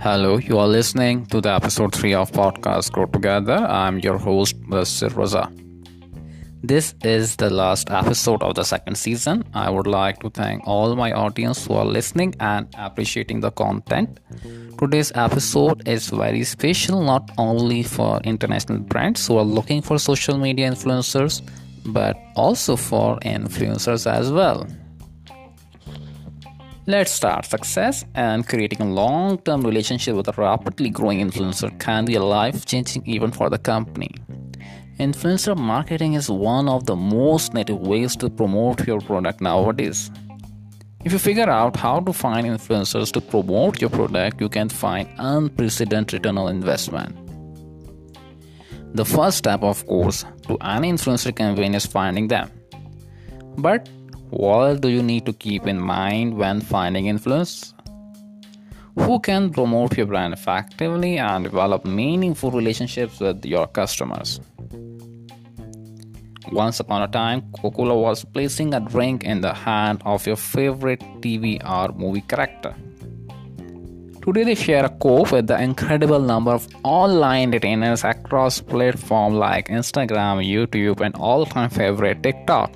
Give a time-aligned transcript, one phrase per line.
[0.00, 3.54] Hello, you are listening to the episode 3 of podcast Grow Together.
[3.54, 5.10] I'm your host, Mr.
[5.10, 5.46] Raza.
[6.64, 9.44] This is the last episode of the second season.
[9.54, 14.18] I would like to thank all my audience who are listening and appreciating the content.
[14.78, 20.36] Today's episode is very special not only for international brands who are looking for social
[20.36, 21.42] media influencers,
[21.86, 24.66] but also for influencers as well.
[26.84, 27.44] Let's start.
[27.44, 32.22] Success and creating a long term relationship with a rapidly growing influencer can be a
[32.22, 34.10] life changing event for the company.
[34.98, 40.10] Influencer marketing is one of the most native ways to promote your product nowadays.
[41.04, 45.08] If you figure out how to find influencers to promote your product, you can find
[45.18, 47.16] unprecedented return on investment.
[48.94, 52.50] The first step, of course, to any influencer campaign is finding them.
[53.56, 53.88] But
[54.32, 57.74] what do you need to keep in mind when finding influence?
[58.96, 64.40] Who can promote your brand effectively and develop meaningful relationships with your customers?
[66.50, 70.36] Once upon a time, Coca Cola was placing a drink in the hand of your
[70.36, 72.74] favorite TV or movie character.
[74.22, 79.68] Today, they share a coke with the incredible number of online entertainers across platforms like
[79.68, 82.72] Instagram, YouTube, and all time favorite TikTok.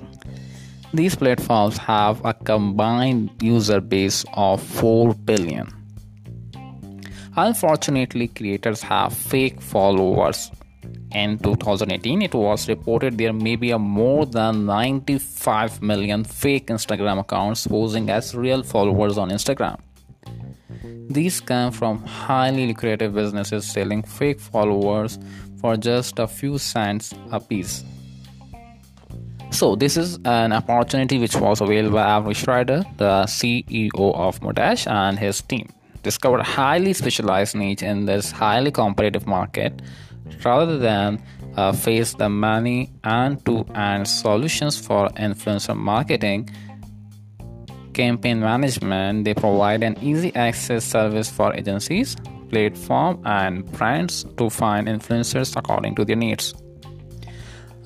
[0.93, 5.67] These platforms have a combined user base of 4 billion.
[7.35, 10.49] Unfortunately, creators have fake followers.
[11.13, 17.19] In 2018, it was reported there may be a more than 95 million fake Instagram
[17.19, 19.79] accounts posing as real followers on Instagram.
[21.09, 25.19] These come from highly lucrative businesses selling fake followers
[25.59, 27.83] for just a few cents a piece.
[29.57, 35.17] So this is an opportunity which was available by Schrader, the CEO of Modash, and
[35.17, 35.67] his team.
[36.03, 39.81] Discovered highly specialized niche in this highly competitive market
[40.45, 41.19] rather than
[41.55, 46.47] uh, face the many end-to-end solutions for influencer marketing
[47.93, 52.15] campaign management they provide an easy access service for agencies
[52.49, 56.53] platform and brands to find influencers according to their needs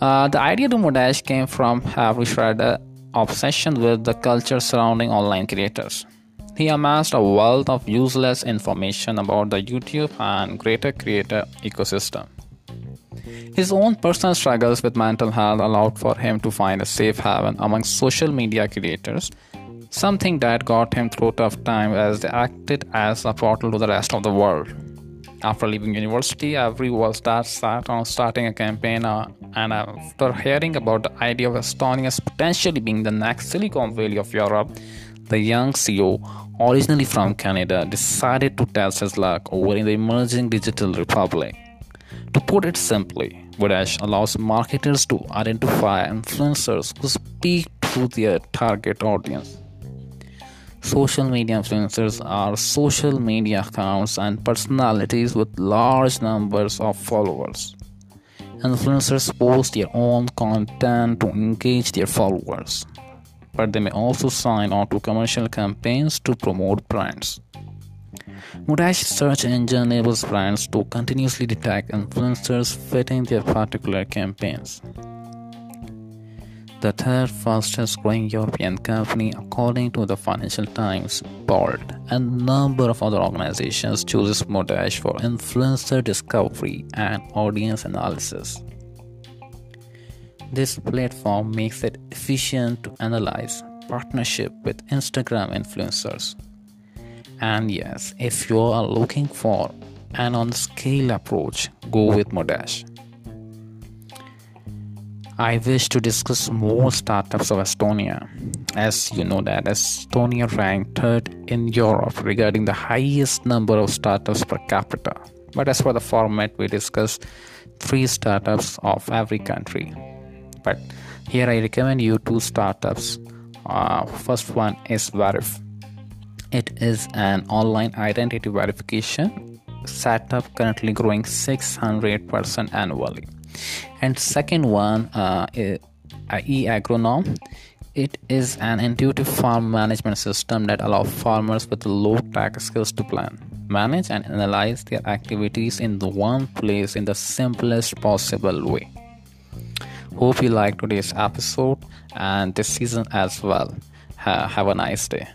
[0.02, 2.80] uh, the idea to Modash came from Avery Schrader's
[3.14, 6.06] obsession with the culture surrounding online creators.
[6.58, 12.28] He amassed a wealth of useless information about the YouTube and greater creator ecosystem.
[13.56, 17.56] His own personal struggles with mental health allowed for him to find a safe haven
[17.60, 19.30] among social media creators,
[19.90, 23.88] something that got him through tough times as they acted as a portal to the
[23.88, 24.74] rest of the world.
[25.44, 31.02] After leaving university, was that set on starting a campaign, uh, and after hearing about
[31.04, 34.70] the idea of Estonia as potentially being the next Silicon Valley of Europe,
[35.30, 36.20] the young CEO,
[36.60, 41.56] originally from Canada, decided to test his luck over in the emerging digital republic.
[42.34, 49.02] To put it simply, Modash allows marketers to identify influencers who speak to their target
[49.04, 49.61] audience.
[50.82, 57.76] Social media influencers are social media accounts and personalities with large numbers of followers.
[58.64, 62.86] Influencers post their own content to engage their followers,
[63.54, 67.40] but they may also sign on to commercial campaigns to promote brands.
[68.68, 74.82] Modash search engine enables brands to continuously detect influencers fitting their particular campaigns
[76.82, 83.04] the third fastest growing European company according to the Financial Times board and number of
[83.04, 88.64] other organizations chooses Modash for influencer discovery and audience analysis.
[90.52, 96.36] This platform makes it efficient to analyze partnership with Instagram influencers.
[97.42, 99.72] And yes, if you are looking for
[100.16, 102.91] an on scale approach, go with Modash.
[105.42, 108.30] I wish to discuss more startups of Estonia.
[108.76, 114.44] As you know that Estonia ranked third in Europe regarding the highest number of startups
[114.44, 115.16] per capita.
[115.56, 117.18] But as for the format, we discuss
[117.80, 119.92] three startups of every country.
[120.64, 120.78] But
[121.28, 123.18] here I recommend you two startups.
[123.66, 125.58] Uh, first one is Veriff.
[126.52, 133.28] It is an online identity verification setup currently growing 600% annually
[134.02, 135.48] and second one uh,
[136.46, 137.38] e-agronom.
[137.94, 143.04] It is an intuitive farm management system that allows farmers with low tech skills to
[143.04, 143.38] plan
[143.72, 148.92] manage and analyze their activities in the one place in the simplest possible way.
[150.18, 151.80] Hope you liked today's episode
[152.14, 153.74] and this season as well.
[154.18, 155.28] Have a nice day